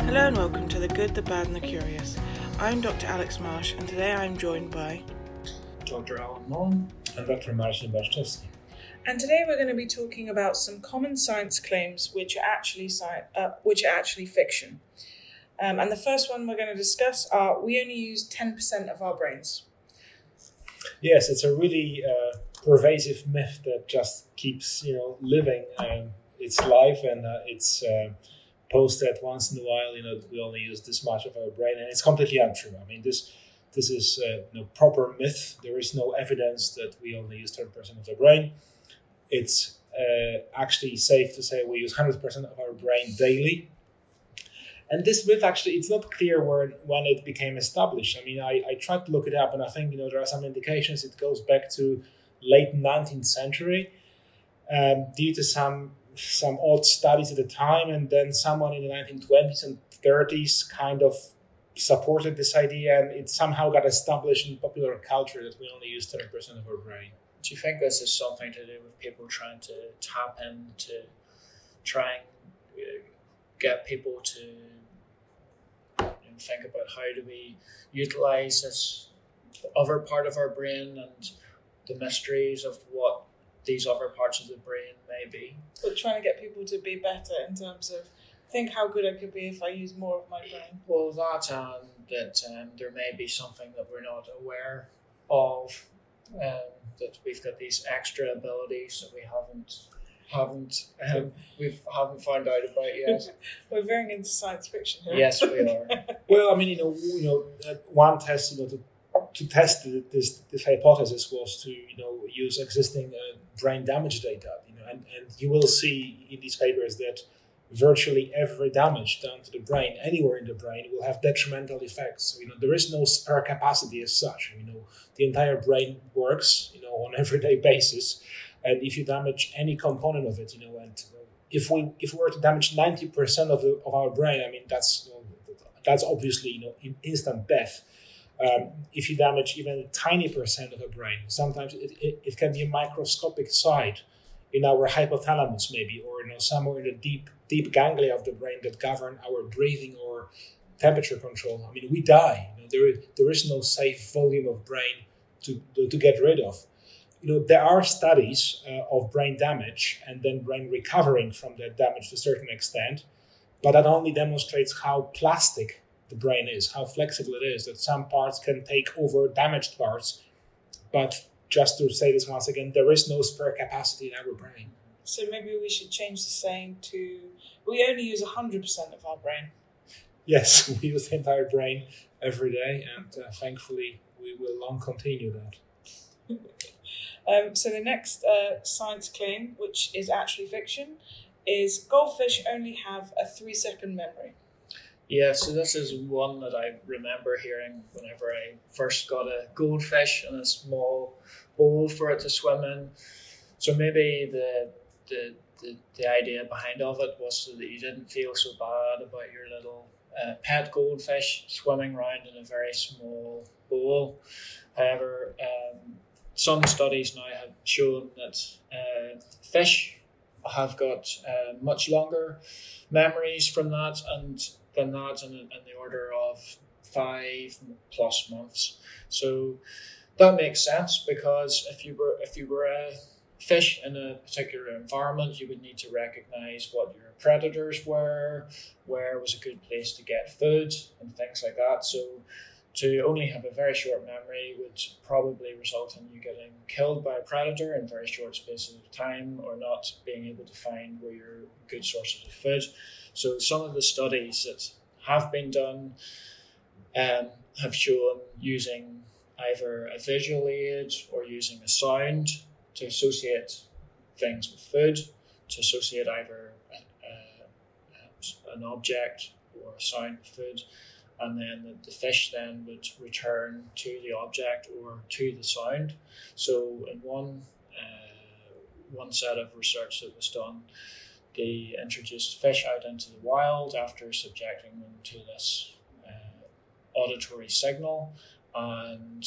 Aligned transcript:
Hello 0.00 0.26
and 0.26 0.36
welcome 0.36 0.68
to 0.68 0.78
The 0.78 0.88
Good, 0.88 1.14
the 1.14 1.22
Bad 1.22 1.46
and 1.46 1.54
the 1.56 1.60
Curious. 1.60 2.16
I'm 2.58 2.80
Dr. 2.80 3.06
Aleks 3.08 3.38
Marsh 3.40 3.74
and 3.74 3.86
today 3.86 4.12
I'm 4.12 4.38
joined 4.38 4.70
by 4.70 5.02
Dr. 5.84 6.18
Alan 6.18 6.44
Mullan. 6.48 6.88
and 7.16 7.26
Dr. 7.26 7.52
Marcin 7.52 7.92
Barszczewski. 7.92 8.46
And 9.06 9.20
today 9.20 9.44
we're 9.46 9.56
going 9.56 9.68
to 9.68 9.74
be 9.74 9.86
talking 9.86 10.28
about 10.28 10.56
some 10.56 10.80
common 10.80 11.16
science 11.16 11.60
claims 11.60 12.10
which 12.14 12.36
are 12.36 12.44
actually 12.44 12.88
sci- 12.88 13.24
uh, 13.36 13.50
which 13.62 13.84
are 13.84 13.94
actually 13.94 14.26
fiction. 14.26 14.80
Um, 15.60 15.78
and 15.78 15.92
the 15.92 15.96
first 15.96 16.30
one 16.30 16.46
we're 16.46 16.56
going 16.56 16.68
to 16.68 16.74
discuss 16.74 17.28
are 17.28 17.60
we 17.62 17.80
only 17.80 17.94
use 17.94 18.28
10% 18.28 18.88
of 18.88 19.02
our 19.02 19.14
brains. 19.14 19.64
Yes, 21.00 21.28
it's 21.28 21.44
a 21.44 21.54
really 21.54 22.02
uh, 22.08 22.38
pervasive 22.64 23.26
myth 23.26 23.60
that 23.64 23.88
just 23.88 24.34
keeps 24.36 24.82
you 24.84 24.94
know 24.94 25.16
living 25.20 25.64
um, 25.78 26.10
its 26.38 26.60
life, 26.66 26.98
and 27.02 27.24
uh, 27.26 27.38
it's 27.46 27.82
uh, 27.82 28.10
posted 28.70 29.16
once 29.22 29.52
in 29.52 29.58
a 29.58 29.62
while. 29.62 29.96
You 29.96 30.02
know, 30.02 30.20
we 30.30 30.40
only 30.40 30.60
use 30.60 30.80
this 30.82 31.04
much 31.04 31.26
of 31.26 31.36
our 31.36 31.50
brain, 31.50 31.74
and 31.78 31.88
it's 31.88 32.02
completely 32.02 32.38
untrue. 32.38 32.74
I 32.80 32.86
mean, 32.86 33.02
this 33.02 33.32
this 33.74 33.90
is 33.90 34.22
uh, 34.24 34.42
you 34.52 34.60
know, 34.60 34.68
proper 34.74 35.14
myth. 35.18 35.56
There 35.62 35.78
is 35.78 35.94
no 35.94 36.12
evidence 36.12 36.70
that 36.70 36.96
we 37.02 37.16
only 37.16 37.38
use 37.38 37.50
ten 37.52 37.68
percent 37.68 37.98
of 37.98 38.04
the 38.06 38.14
brain. 38.14 38.52
It's 39.30 39.78
uh, 39.98 40.38
actually 40.54 40.96
safe 40.96 41.34
to 41.36 41.42
say 41.42 41.64
we 41.64 41.78
use 41.78 41.94
hundred 41.94 42.20
percent 42.22 42.46
of 42.46 42.58
our 42.58 42.72
brain 42.72 43.14
daily. 43.18 43.70
And 44.90 45.04
this 45.04 45.26
myth 45.26 45.44
actually, 45.44 45.72
it's 45.72 45.90
not 45.90 46.10
clear 46.10 46.42
where 46.42 46.68
when 46.86 47.04
it 47.04 47.24
became 47.24 47.56
established. 47.56 48.18
I 48.20 48.24
mean, 48.24 48.40
I, 48.40 48.62
I 48.68 48.74
tried 48.80 49.04
to 49.06 49.12
look 49.12 49.26
it 49.26 49.34
up, 49.34 49.52
and 49.52 49.62
I 49.62 49.68
think 49.68 49.92
you 49.92 49.98
know 49.98 50.08
there 50.08 50.20
are 50.20 50.26
some 50.26 50.44
indications 50.44 51.04
it 51.04 51.16
goes 51.18 51.40
back 51.40 51.70
to 51.72 52.02
late 52.42 52.74
19th 52.74 53.26
century, 53.26 53.92
um, 54.74 55.06
due 55.16 55.34
to 55.34 55.44
some 55.44 55.92
some 56.14 56.58
odd 56.60 56.84
studies 56.84 57.30
at 57.30 57.36
the 57.36 57.44
time, 57.44 57.90
and 57.90 58.10
then 58.10 58.32
someone 58.32 58.72
in 58.72 58.82
the 58.82 58.92
1920s 58.92 59.62
and 59.64 59.78
30s 60.02 60.68
kind 60.68 61.02
of 61.02 61.14
supported 61.76 62.36
this 62.36 62.56
idea, 62.56 63.00
and 63.00 63.10
it 63.10 63.28
somehow 63.28 63.70
got 63.70 63.86
established 63.86 64.48
in 64.48 64.56
popular 64.56 64.96
culture 64.96 65.44
that 65.44 65.58
we 65.60 65.70
only 65.72 65.86
use 65.86 66.12
10% 66.12 66.58
of 66.58 66.66
our 66.66 66.76
brain. 66.78 67.12
Do 67.42 67.54
you 67.54 67.60
think 67.60 67.78
this 67.78 68.00
is 68.00 68.12
something 68.12 68.52
to 68.52 68.66
do 68.66 68.78
with 68.82 68.98
people 68.98 69.28
trying 69.28 69.60
to 69.60 69.74
tap 70.00 70.38
into, 70.44 71.04
trying 71.84 72.22
and 72.76 72.84
uh, 72.84 73.08
get 73.60 73.86
people 73.86 74.20
to 74.22 74.40
think 76.40 76.64
about 76.64 76.88
how 76.94 77.02
do 77.14 77.22
we 77.26 77.56
utilize 77.92 78.62
this 78.62 79.08
other 79.76 79.98
part 79.98 80.26
of 80.26 80.36
our 80.36 80.48
brain 80.48 80.98
and 80.98 81.30
the 81.86 81.94
mysteries 81.96 82.64
of 82.64 82.78
what 82.90 83.22
these 83.64 83.86
other 83.86 84.08
parts 84.08 84.40
of 84.40 84.48
the 84.48 84.56
brain 84.56 84.94
may 85.08 85.30
be? 85.30 85.56
But 85.82 85.96
trying 85.96 86.22
to 86.22 86.22
get 86.22 86.40
people 86.40 86.64
to 86.66 86.78
be 86.78 86.96
better 86.96 87.34
in 87.48 87.54
terms 87.54 87.90
of 87.90 88.08
think 88.50 88.72
how 88.72 88.88
good 88.88 89.04
I 89.04 89.18
could 89.18 89.34
be 89.34 89.48
if 89.48 89.62
I 89.62 89.68
use 89.68 89.96
more 89.96 90.18
of 90.18 90.30
my 90.30 90.40
brain. 90.40 90.80
Well, 90.86 91.12
that 91.12 91.50
and 91.50 91.88
that 92.08 92.40
um, 92.48 92.70
there 92.78 92.90
may 92.90 93.10
be 93.16 93.26
something 93.26 93.72
that 93.76 93.86
we're 93.90 94.02
not 94.02 94.26
aware 94.40 94.88
of, 95.30 95.84
um, 96.34 96.60
that 97.00 97.18
we've 97.24 97.42
got 97.42 97.58
these 97.58 97.84
extra 97.90 98.32
abilities 98.32 99.02
that 99.02 99.14
we 99.14 99.22
haven't 99.22 99.88
haven't 100.30 100.86
um, 101.14 101.32
we 101.58 101.78
haven't 101.94 102.22
found 102.22 102.48
out 102.48 102.60
about 102.70 102.96
yet. 102.96 103.22
We're 103.70 103.82
veering 103.82 104.10
into 104.10 104.28
science 104.28 104.68
fiction 104.68 105.02
here. 105.04 105.16
yes, 105.16 105.42
we 105.42 105.60
are. 105.60 105.86
Well, 106.28 106.52
I 106.52 106.56
mean, 106.56 106.68
you 106.68 106.76
know, 106.76 106.94
you 106.96 107.24
know, 107.24 107.70
uh, 107.70 107.76
one 107.86 108.18
test, 108.18 108.52
you 108.52 108.62
know, 108.62 108.68
to, 108.68 108.80
to 109.34 109.48
test 109.48 109.84
this 110.12 110.38
this 110.50 110.64
hypothesis 110.64 111.30
was 111.32 111.62
to 111.62 111.70
you 111.70 111.96
know 111.96 112.20
use 112.30 112.58
existing 112.58 113.12
uh, 113.14 113.38
brain 113.60 113.84
damage 113.84 114.20
data, 114.20 114.50
you 114.68 114.74
know, 114.74 114.82
and, 114.90 115.04
and 115.16 115.26
you 115.38 115.50
will 115.50 115.66
see 115.66 116.26
in 116.30 116.40
these 116.40 116.56
papers 116.56 116.96
that 116.96 117.20
virtually 117.72 118.32
every 118.34 118.70
damage 118.70 119.20
done 119.20 119.42
to 119.42 119.50
the 119.50 119.58
brain 119.58 119.96
anywhere 120.02 120.38
in 120.38 120.46
the 120.46 120.54
brain 120.54 120.86
will 120.92 121.02
have 121.02 121.20
detrimental 121.20 121.78
effects. 121.80 122.24
So, 122.24 122.40
you 122.40 122.46
know, 122.48 122.54
there 122.58 122.72
is 122.74 122.92
no 122.92 123.04
spare 123.04 123.42
capacity 123.42 124.00
as 124.02 124.14
such. 124.14 124.54
You 124.58 124.72
know, 124.72 124.86
the 125.16 125.26
entire 125.26 125.60
brain 125.60 126.00
works, 126.14 126.70
you 126.74 126.80
know, 126.80 126.92
on 126.92 127.14
everyday 127.16 127.56
basis, 127.62 128.22
and 128.64 128.82
if 128.82 128.96
you 128.96 129.04
damage 129.04 129.52
any 129.56 129.76
component 129.76 130.26
of 130.26 130.38
it, 130.38 130.54
you 130.54 130.60
know, 130.60 130.78
and 130.78 131.02
if 131.50 131.70
we 131.70 131.92
if 132.00 132.12
we 132.12 132.18
were 132.18 132.30
to 132.30 132.40
damage 132.40 132.76
ninety 132.76 133.06
percent 133.06 133.50
of 133.50 133.62
the, 133.62 133.80
of 133.86 133.94
our 133.94 134.10
brain, 134.10 134.42
I 134.46 134.50
mean, 134.50 134.62
that's 134.68 135.06
you 135.06 135.12
know, 135.14 135.56
that's 135.84 136.04
obviously 136.04 136.50
you 136.50 136.60
know 136.60 136.74
in 136.80 136.96
instant 137.02 137.48
death. 137.48 137.82
Um, 138.40 138.70
if 138.92 139.10
you 139.10 139.16
damage 139.16 139.56
even 139.56 139.72
a 139.78 139.88
tiny 139.88 140.28
percent 140.28 140.72
of 140.72 140.78
the 140.78 140.86
brain, 140.86 141.18
sometimes 141.26 141.74
it, 141.74 141.90
it, 142.00 142.22
it 142.24 142.36
can 142.36 142.52
be 142.52 142.62
a 142.62 142.68
microscopic 142.68 143.50
site 143.50 144.02
in 144.52 144.64
our 144.64 144.88
hypothalamus, 144.88 145.72
maybe, 145.72 146.02
or 146.06 146.22
you 146.22 146.28
know 146.28 146.38
somewhere 146.38 146.78
in 146.78 146.84
the 146.84 146.92
deep 146.92 147.30
deep 147.48 147.72
ganglia 147.72 148.14
of 148.14 148.24
the 148.24 148.32
brain 148.32 148.58
that 148.62 148.78
govern 148.78 149.18
our 149.28 149.42
breathing 149.44 149.96
or 150.04 150.28
temperature 150.78 151.16
control. 151.16 151.66
I 151.68 151.72
mean, 151.72 151.88
we 151.90 152.02
die. 152.02 152.50
You 152.56 152.62
know, 152.62 152.68
there 152.70 152.88
is 152.88 152.98
there 153.16 153.30
is 153.30 153.48
no 153.48 153.60
safe 153.60 154.12
volume 154.12 154.48
of 154.48 154.64
brain 154.64 155.06
to 155.42 155.60
to 155.74 155.96
get 155.96 156.20
rid 156.22 156.40
of. 156.40 156.64
You 157.20 157.34
know, 157.34 157.44
there 157.46 157.62
are 157.62 157.82
studies 157.82 158.62
uh, 158.68 158.82
of 158.90 159.10
brain 159.10 159.36
damage 159.36 160.00
and 160.06 160.22
then 160.22 160.40
brain 160.42 160.70
recovering 160.70 161.32
from 161.32 161.54
that 161.58 161.76
damage 161.76 162.10
to 162.10 162.14
a 162.14 162.18
certain 162.18 162.48
extent, 162.48 163.04
but 163.62 163.72
that 163.72 163.86
only 163.86 164.12
demonstrates 164.12 164.80
how 164.82 165.10
plastic 165.14 165.82
the 166.08 166.16
brain 166.16 166.48
is, 166.48 166.72
how 166.72 166.84
flexible 166.84 167.34
it 167.34 167.44
is, 167.44 167.66
that 167.66 167.78
some 167.78 168.08
parts 168.08 168.38
can 168.38 168.64
take 168.64 168.88
over 168.96 169.28
damaged 169.28 169.76
parts. 169.76 170.22
But 170.92 171.26
just 171.48 171.78
to 171.78 171.90
say 171.90 172.12
this 172.12 172.28
once 172.28 172.48
again, 172.48 172.72
there 172.74 172.90
is 172.92 173.08
no 173.08 173.22
spare 173.22 173.52
capacity 173.52 174.12
in 174.12 174.14
our 174.14 174.34
brain. 174.34 174.70
So 175.04 175.22
maybe 175.30 175.56
we 175.60 175.68
should 175.68 175.90
change 175.90 176.24
the 176.24 176.30
saying 176.30 176.78
to 176.82 177.20
we 177.66 177.86
only 177.88 178.02
use 178.02 178.22
100% 178.22 178.94
of 178.94 179.04
our 179.06 179.16
brain. 179.16 179.50
Yes, 180.24 180.68
we 180.82 180.88
use 180.88 181.08
the 181.08 181.16
entire 181.16 181.48
brain 181.48 181.86
every 182.22 182.52
day, 182.52 182.84
and 182.96 183.14
uh, 183.16 183.30
thankfully, 183.32 184.00
we 184.20 184.34
will 184.38 184.58
long 184.60 184.80
continue 184.80 185.32
that. 185.32 186.38
Um, 187.28 187.54
so 187.54 187.70
the 187.70 187.80
next 187.80 188.24
uh, 188.24 188.62
science 188.62 189.08
claim, 189.08 189.54
which 189.58 189.90
is 189.94 190.08
actually 190.08 190.46
fiction, 190.46 190.96
is 191.46 191.86
goldfish 191.90 192.42
only 192.50 192.78
have 192.86 193.12
a 193.20 193.26
three 193.26 193.54
second 193.54 193.94
memory. 193.94 194.34
Yeah, 195.08 195.32
so 195.32 195.52
this 195.52 195.74
is 195.74 195.94
one 195.94 196.40
that 196.40 196.54
I 196.54 196.78
remember 196.86 197.38
hearing 197.42 197.82
whenever 197.94 198.26
I 198.26 198.56
first 198.74 199.08
got 199.08 199.26
a 199.26 199.46
goldfish 199.54 200.26
in 200.28 200.34
a 200.34 200.44
small 200.44 201.18
bowl 201.56 201.88
for 201.88 202.10
it 202.10 202.20
to 202.20 202.30
swim 202.30 202.62
in. 202.62 202.90
So 203.58 203.74
maybe 203.74 204.28
the 204.30 204.70
the, 205.08 205.34
the, 205.62 205.76
the 205.96 206.06
idea 206.06 206.44
behind 206.44 206.82
of 206.82 206.98
it 207.00 207.16
was 207.18 207.38
so 207.38 207.56
that 207.56 207.68
you 207.68 207.78
didn't 207.78 208.10
feel 208.10 208.34
so 208.34 208.50
bad 208.58 209.06
about 209.06 209.32
your 209.32 209.48
little 209.48 209.88
uh, 210.22 210.34
pet 210.42 210.70
goldfish 210.70 211.44
swimming 211.48 211.94
around 211.94 212.26
in 212.30 212.42
a 212.42 212.44
very 212.44 212.74
small 212.74 213.48
bowl. 213.70 214.20
However, 214.76 215.34
um, 215.40 215.94
some 216.38 216.62
studies 216.64 217.16
now 217.16 217.24
have 217.40 217.50
shown 217.64 218.10
that 218.16 218.38
uh, 218.72 219.20
fish 219.42 219.98
have 220.54 220.76
got 220.76 221.08
uh, 221.26 221.54
much 221.60 221.90
longer 221.90 222.38
memories 222.90 223.48
from 223.48 223.70
that 223.70 224.00
and 224.08 224.40
than 224.76 224.92
that 224.92 225.22
in, 225.24 225.32
in 225.32 225.48
the 225.66 225.76
order 225.78 226.10
of 226.12 226.38
five 226.94 227.58
plus 227.90 228.30
months. 228.30 228.78
So 229.08 229.58
that 230.18 230.36
makes 230.36 230.64
sense 230.64 231.04
because 231.06 231.66
if 231.70 231.84
you 231.84 231.96
were 231.98 232.16
if 232.20 232.36
you 232.36 232.46
were 232.46 232.66
a 232.66 232.92
fish 233.40 233.80
in 233.84 233.96
a 233.96 234.14
particular 234.24 234.76
environment, 234.76 235.40
you 235.40 235.48
would 235.48 235.60
need 235.60 235.78
to 235.78 235.90
recognize 235.92 236.70
what 236.72 236.94
your 236.96 237.14
predators 237.18 237.84
were, 237.84 238.46
where 238.86 239.18
was 239.18 239.34
a 239.34 239.38
good 239.38 239.60
place 239.62 239.92
to 239.94 240.04
get 240.04 240.38
food, 240.38 240.72
and 241.00 241.16
things 241.16 241.42
like 241.44 241.56
that. 241.56 241.84
So 241.84 242.22
to 242.74 243.00
only 243.00 243.26
have 243.26 243.44
a 243.44 243.50
very 243.50 243.74
short 243.74 244.06
memory 244.06 244.54
would 244.58 244.80
probably 245.04 245.54
result 245.54 245.96
in 245.96 246.08
you 246.12 246.20
getting 246.20 246.52
killed 246.68 247.04
by 247.04 247.16
a 247.16 247.22
predator 247.22 247.74
in 247.74 247.88
very 247.88 248.06
short 248.06 248.36
spaces 248.36 248.76
of 248.76 248.90
time 248.92 249.40
or 249.42 249.56
not 249.56 249.92
being 250.04 250.26
able 250.26 250.44
to 250.44 250.54
find 250.54 251.00
where 251.00 251.12
your 251.12 251.38
good 251.68 251.84
sources 251.84 252.24
of 252.24 252.32
food. 252.32 252.62
So 253.14 253.38
some 253.38 253.62
of 253.62 253.74
the 253.74 253.82
studies 253.82 254.44
that 254.44 254.70
have 255.06 255.32
been 255.32 255.50
done 255.50 255.94
um, 256.96 257.28
have 257.60 257.74
shown 257.74 258.20
using 258.40 259.02
either 259.38 259.86
a 259.86 259.98
visual 259.98 260.46
aid 260.48 260.92
or 261.10 261.24
using 261.24 261.60
a 261.64 261.68
sound 261.68 262.28
to 262.74 262.86
associate 262.86 263.60
things 264.18 264.50
with 264.50 264.60
food, 264.60 264.98
to 265.48 265.60
associate 265.60 266.06
either 266.06 266.52
a, 266.72 266.76
a, 267.06 268.54
an 268.54 268.62
object 268.62 269.30
or 269.64 269.74
a 269.76 269.80
sound 269.80 270.18
with 270.18 270.28
food 270.28 270.62
and 271.20 271.40
then 271.40 271.74
the, 271.84 271.90
fish 271.90 272.32
then 272.32 272.64
would 272.66 272.86
return 273.00 273.64
to 273.74 274.00
the 274.02 274.12
object 274.12 274.68
or 274.80 275.00
to 275.08 275.34
the 275.36 275.42
sound. 275.42 275.94
So 276.34 276.84
in 276.92 276.98
one 277.02 277.42
uh, 277.76 278.54
one 278.90 279.12
set 279.12 279.38
of 279.38 279.48
research 279.56 280.00
that 280.00 280.14
was 280.14 280.30
done, 280.30 280.62
they 281.36 281.74
introduced 281.80 282.40
fish 282.40 282.64
out 282.66 282.84
into 282.84 283.10
the 283.10 283.18
wild 283.22 283.74
after 283.74 284.12
subjecting 284.12 284.80
them 284.80 284.94
to 285.04 285.18
this 285.26 285.74
uh, 286.06 286.98
auditory 286.98 287.48
signal, 287.48 288.14
and 288.54 289.24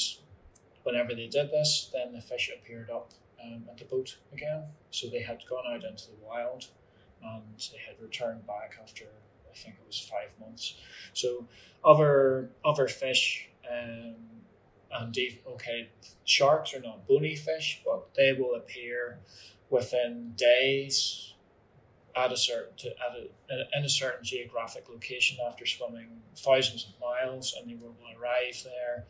whenever 0.83 1.13
they 1.13 1.27
did 1.27 1.51
this, 1.51 1.89
then 1.93 2.13
the 2.13 2.21
fish 2.21 2.51
appeared 2.55 2.89
up 2.89 3.11
um, 3.43 3.63
at 3.69 3.77
the 3.77 3.85
boat 3.85 4.17
again. 4.33 4.63
So 4.91 5.07
they 5.07 5.21
had 5.21 5.43
gone 5.49 5.65
out 5.67 5.83
into 5.83 6.07
the 6.07 6.25
wild 6.25 6.65
and 7.23 7.59
they 7.71 7.79
had 7.79 8.01
returned 8.01 8.45
back 8.47 8.77
after 8.81 9.05
I 9.51 9.57
think 9.57 9.75
it 9.75 9.85
was 9.85 9.99
five 9.99 10.29
months. 10.39 10.75
So 11.13 11.47
other 11.83 12.51
other 12.63 12.87
fish 12.87 13.49
um, 13.69 14.15
and 14.93 15.17
okay, 15.47 15.89
sharks 16.25 16.73
are 16.73 16.81
not 16.81 17.07
bony 17.07 17.35
fish, 17.35 17.81
but 17.85 18.13
they 18.15 18.33
will 18.33 18.55
appear 18.55 19.19
within 19.69 20.33
days 20.35 21.33
at 22.15 22.31
a 22.31 22.37
certain 22.37 22.75
to, 22.77 22.89
at 22.89 23.15
a, 23.15 23.77
in 23.77 23.85
a 23.85 23.89
certain 23.89 24.23
geographic 24.23 24.89
location 24.89 25.37
after 25.47 25.65
swimming 25.65 26.21
thousands 26.35 26.87
of 26.87 26.99
miles, 26.99 27.55
and 27.57 27.69
they 27.69 27.75
will 27.75 27.95
arrive 28.17 28.61
there 28.63 29.05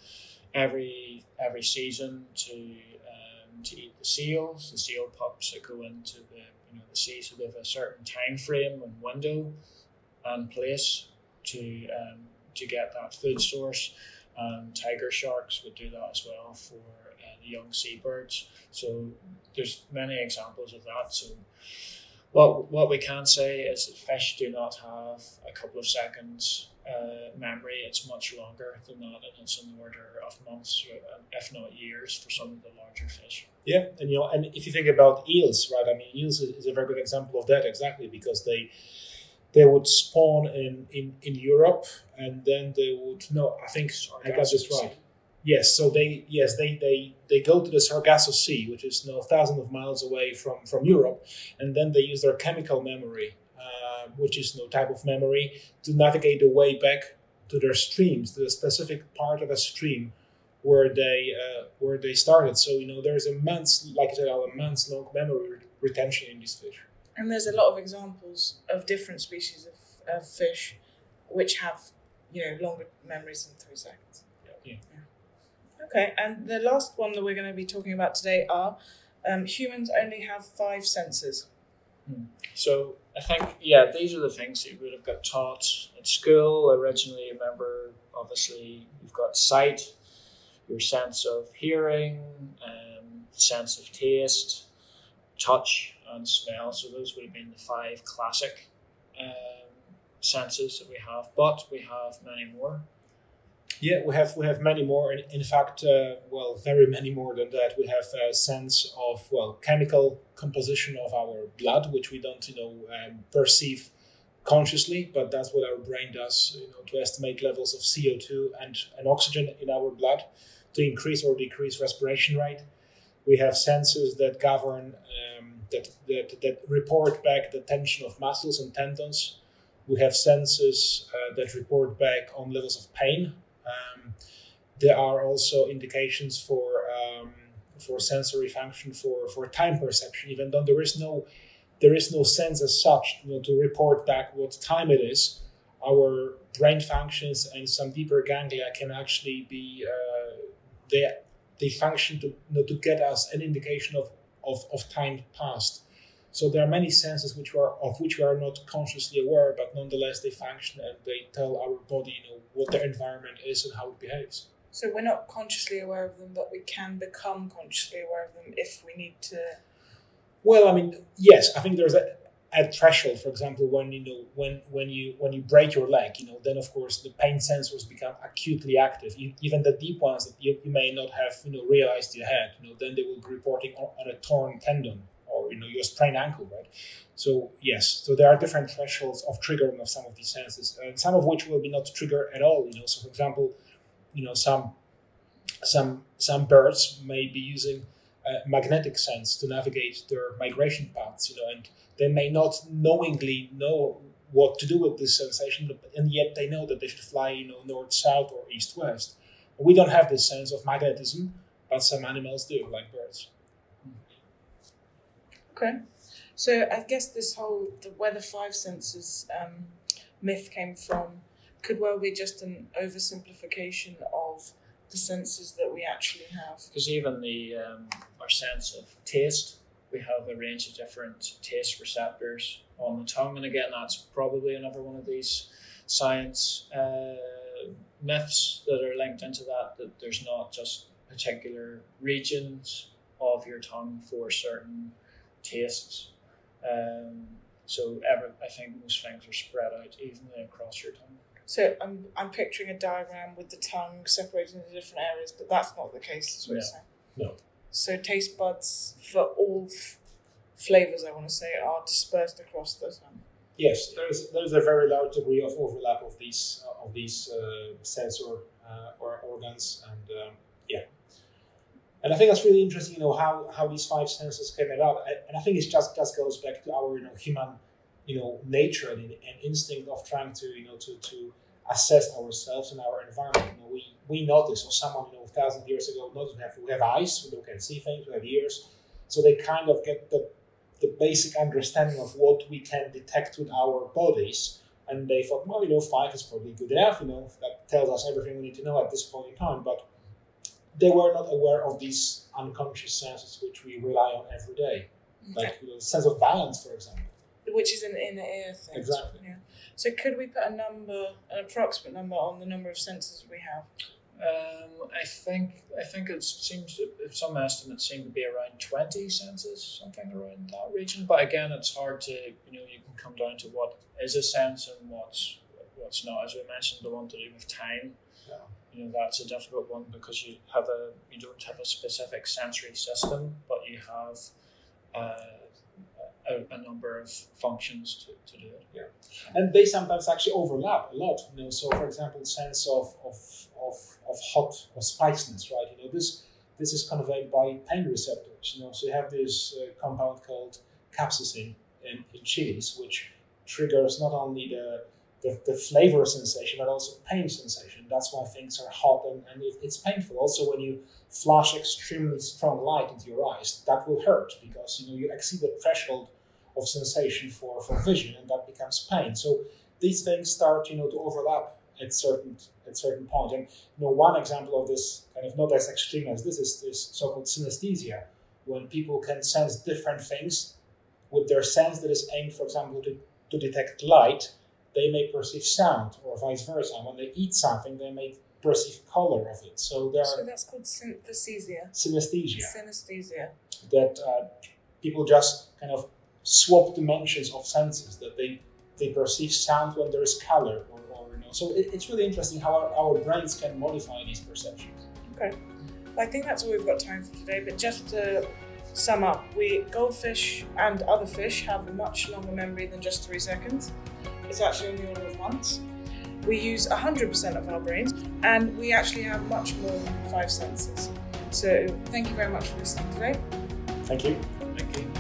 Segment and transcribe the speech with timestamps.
[0.54, 6.18] every every season to um, to eat the seals, the seal pups that go into
[6.32, 7.22] the you know the sea.
[7.22, 9.54] So they have a certain time frame and window
[10.26, 11.08] and place
[11.46, 12.20] to um,
[12.56, 13.94] to get that food source.
[14.38, 18.50] And tiger sharks would do that as well for uh, the young seabirds.
[18.72, 19.12] So
[19.56, 21.14] there's many examples of that.
[21.14, 21.28] So
[22.32, 26.70] what what we can say is that fish do not have a couple of seconds
[26.88, 27.84] uh, memory.
[27.86, 31.74] It's much longer than that, and it's in the order of months, uh, if not
[31.74, 33.48] years, for some of the larger fish.
[33.66, 35.94] Yeah, and you know, and if you think about eels, right?
[35.94, 38.72] I mean, eels is a very good example of that, exactly because they
[39.54, 41.86] they would spawn in in in Europe,
[42.18, 43.92] and then they would no, I think
[44.26, 44.98] I got this right.
[45.44, 49.12] Yes, so they yes they they they go to the Sargasso Sea, which is you
[49.12, 51.26] know, thousands of miles away from from Europe,
[51.60, 55.94] and then they use their chemical memory, uh, which is no type of memory, to
[55.94, 57.16] navigate the way back
[57.50, 60.14] to their streams, to a specific part of a stream
[60.62, 62.58] where they uh, where they started.
[62.58, 66.80] So you know there's immense, like I said, immense long memory retention in these fish.
[67.18, 70.78] And there's a lot of examples of different species of, of fish
[71.30, 71.80] which have
[72.32, 74.24] you know longer memories than three seconds.
[74.66, 74.74] Yeah.
[74.74, 75.86] yeah.
[75.86, 78.78] Okay, and the last one that we're going to be talking about today are
[79.30, 81.48] um, humans only have five senses.
[82.08, 82.24] Hmm.
[82.54, 85.66] So I think, yeah, these are the things that you would have got taught
[85.98, 87.30] at school originally.
[87.34, 89.82] Remember, obviously, you've got sight,
[90.68, 92.20] your sense of hearing,
[92.66, 94.66] um, sense of taste,
[95.40, 96.72] touch, and smell.
[96.72, 98.70] So those would have been the five classic
[99.20, 99.70] um,
[100.20, 102.82] senses that we have, but we have many more.
[103.80, 105.12] Yeah, we have we have many more.
[105.12, 107.74] In, in fact, uh, well, very many more than that.
[107.78, 112.56] We have a sense of well chemical composition of our blood, which we don't you
[112.56, 113.90] know um, perceive
[114.44, 116.58] consciously, but that's what our brain does.
[116.60, 120.26] You know, to estimate levels of CO two and, and oxygen in our blood,
[120.74, 122.62] to increase or decrease respiration rate.
[123.26, 124.96] We have senses that govern
[125.40, 129.40] um, that, that that report back the tension of muscles and tendons.
[129.88, 133.34] We have senses uh, that report back on levels of pain
[133.66, 134.14] um,
[134.80, 137.34] there are also indications for um,
[137.80, 141.26] for sensory function for, for time perception, even though there is no
[141.82, 145.42] there is no sense as such you know, to report back what time it is.
[145.86, 150.36] Our brain functions and some deeper ganglia can actually be uh,
[150.92, 151.10] they
[151.60, 154.10] they function to you know, to get us an indication of,
[154.44, 155.84] of, of time past.
[156.32, 159.74] So there are many senses which are of which we are not consciously aware, but
[159.76, 163.74] nonetheless they function and they tell our body, you know, what their environment is and
[163.76, 164.48] how it behaves.
[164.72, 168.54] So we're not consciously aware of them, but we can become consciously aware of them
[168.56, 169.40] if we need to.
[170.44, 172.16] Well, I mean, yes, I think there's a,
[172.54, 173.20] a threshold.
[173.20, 176.40] For example, when you know when when you when you break your leg, you know,
[176.44, 179.14] then of course the pain sensors become acutely active.
[179.18, 182.26] You, even the deep ones that you, you may not have you know realized you
[182.26, 185.60] had, you know, then they will be reporting on, on a torn tendon or you
[185.60, 186.68] know your sprained ankle, right?
[187.16, 191.00] So yes, so there are different thresholds of triggering of some of these senses, and
[191.00, 192.68] some of which will be not trigger at all.
[192.70, 193.54] You know, so for example,
[194.14, 194.74] you know some
[195.64, 197.86] some some birds may be using
[198.48, 201.30] magnetic sense to navigate their migration paths.
[201.30, 204.02] You know, and they may not knowingly know
[204.32, 207.48] what to do with this sensation, and yet they know that they should fly, you
[207.48, 209.16] know, north south or east west.
[209.58, 211.34] We don't have this sense of magnetism,
[211.70, 213.30] but some animals do, like birds.
[215.52, 215.80] Okay.
[216.36, 219.66] So I guess this whole the where the five senses um,
[220.22, 221.22] myth came from
[221.62, 224.52] could well be just an oversimplification of
[224.92, 226.62] the senses that we actually have.
[226.68, 229.58] Because even the um, our sense of taste,
[229.92, 234.56] we have a range of different taste receptors on the tongue, and again, that's probably
[234.56, 235.50] another one of these
[235.86, 237.16] science uh,
[238.02, 239.76] myths that are linked into that.
[239.78, 244.92] That there's not just particular regions of your tongue for certain
[245.44, 246.12] tastes.
[246.70, 247.28] Um,
[247.66, 251.18] so every, I think most things are spread out evenly across your tongue.
[251.52, 255.74] So I'm, I'm picturing a diagram with the tongue separated into different areas, but that's
[255.76, 256.84] not the case, is what you're saying.
[257.18, 257.36] No.
[257.72, 259.98] So taste buds for all f-
[260.56, 263.20] flavors, I want to say, are dispersed across the tongue.
[263.58, 266.94] Yes, there is there is a very large degree of overlap of these uh, of
[266.94, 268.34] these uh, sensor
[268.66, 270.34] uh, or organs, and um,
[270.70, 270.86] yeah.
[272.02, 275.02] And I think that's really interesting, you know, how, how these five senses came about.
[275.28, 277.50] And I think it just, just goes back to our, you know, human,
[278.06, 281.34] you know, nature and, and instinct of trying to, you know, to, to
[281.70, 283.58] assess ourselves and our environment.
[283.58, 286.54] You know, we, we notice, or someone, you know, thousand years ago noticed we have,
[286.66, 288.70] we have eyes, we can see things, we have ears.
[289.08, 290.30] So they kind of get the,
[290.82, 294.60] the basic understanding of what we can detect with our bodies.
[294.88, 297.90] And they thought, well, you know, five is probably good enough, you know, that tells
[297.90, 299.64] us everything we need to know at this point in time.
[299.64, 299.88] But
[300.80, 304.88] they were not aware of these unconscious senses which we rely on every day,
[305.36, 307.04] like you know, sense of balance, for example.
[307.54, 308.76] Which is an inner ear thing.
[308.78, 309.22] Exactly.
[309.24, 309.36] Yeah.
[309.76, 313.38] So could we put a number, an approximate number on the number of senses we
[313.40, 313.64] have?
[314.22, 319.10] Um, I think I think it seems if some estimates seem to be around twenty
[319.10, 321.06] senses, something around that region.
[321.08, 324.22] But again, it's hard to you know you can come down to what is a
[324.22, 325.40] sense and what's
[325.76, 326.26] what's not.
[326.26, 327.94] As we mentioned, the one to do with time.
[328.30, 328.36] Yeah.
[328.74, 332.28] You know that's a difficult one because you have a you don't have a specific
[332.28, 334.20] sensory system, but you have
[334.94, 335.41] uh,
[336.32, 337.12] a, a number of
[337.42, 338.66] functions to, to do it.
[338.74, 341.20] Yeah, and they sometimes actually overlap a lot.
[341.36, 343.16] You know, so for example, sense of of,
[343.62, 343.76] of,
[344.10, 345.78] of hot or spiciness, right?
[345.78, 346.24] You know, this
[346.60, 348.56] this is conveyed by pain receptors.
[348.56, 350.60] You know, so you have this uh, compound called
[350.98, 353.12] capsaicin in, in chilies, which
[353.46, 354.84] triggers not only the,
[355.24, 357.86] the the flavor sensation but also pain sensation.
[357.90, 360.18] That's why things are hot and, and it, it's painful.
[360.18, 364.92] Also, when you flash extremely strong light into your eyes, that will hurt because you
[364.92, 366.10] know you exceed the threshold
[366.58, 369.16] of sensation for, for vision and that becomes pain.
[369.16, 369.42] So
[369.80, 373.34] these things start, you know, to overlap at certain at certain point.
[373.34, 376.62] And you know, one example of this kind of not as extreme as this is
[376.62, 378.04] this so-called synesthesia,
[378.46, 380.56] when people can sense different things
[381.10, 382.98] with their sense that is aimed, for example, to,
[383.32, 384.32] to detect light,
[384.76, 386.74] they may perceive sound, or vice versa.
[386.86, 389.60] When they eat something, they may perceive color of it.
[389.60, 391.70] So there So that's called synthesia.
[391.74, 393.30] synesthesia Synesthesia.
[393.72, 394.26] that uh,
[394.82, 395.90] people just kind of
[396.24, 398.42] swap dimensions of senses that they
[398.78, 402.06] they perceive sound when there is color or, or you know so it, it's really
[402.06, 404.82] interesting how our, our brains can modify these perceptions
[405.22, 405.38] Okay.
[405.96, 407.42] Well, I think that's all we've got time for today.
[407.44, 408.28] But just to
[408.74, 413.20] sum up, we goldfish and other fish have a much longer memory than just three
[413.20, 413.72] seconds.
[414.30, 415.60] It's actually on the order of months.
[416.26, 420.90] We use 100% of our brains, and we actually have much more than five senses.
[421.32, 423.20] So thank you very much for listening today.
[423.86, 424.20] thank you
[424.56, 424.91] Thank you.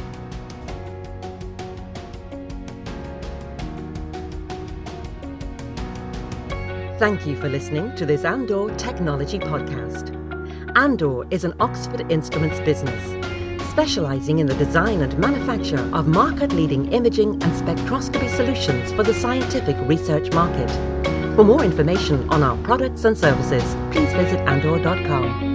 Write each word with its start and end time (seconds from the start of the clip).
Thank 7.01 7.25
you 7.25 7.36
for 7.36 7.50
listening 7.50 7.96
to 7.96 8.05
this 8.05 8.25
Andor 8.25 8.70
Technology 8.75 9.39
Podcast. 9.39 10.15
Andor 10.77 11.25
is 11.31 11.43
an 11.43 11.55
Oxford 11.60 12.05
Instruments 12.12 12.60
business, 12.60 13.01
specializing 13.72 14.38
in 14.38 14.46
the 14.46 14.53
design 14.53 15.01
and 15.01 15.17
manufacture 15.17 15.79
of 15.96 16.05
market 16.05 16.53
leading 16.53 16.93
imaging 16.93 17.41
and 17.41 17.53
spectroscopy 17.53 18.29
solutions 18.36 18.91
for 18.91 19.01
the 19.01 19.15
scientific 19.15 19.75
research 19.88 20.31
market. 20.34 20.70
For 21.36 21.43
more 21.43 21.63
information 21.63 22.29
on 22.29 22.43
our 22.43 22.55
products 22.58 23.03
and 23.03 23.17
services, 23.17 23.63
please 23.89 24.13
visit 24.13 24.39
andor.com. 24.41 25.50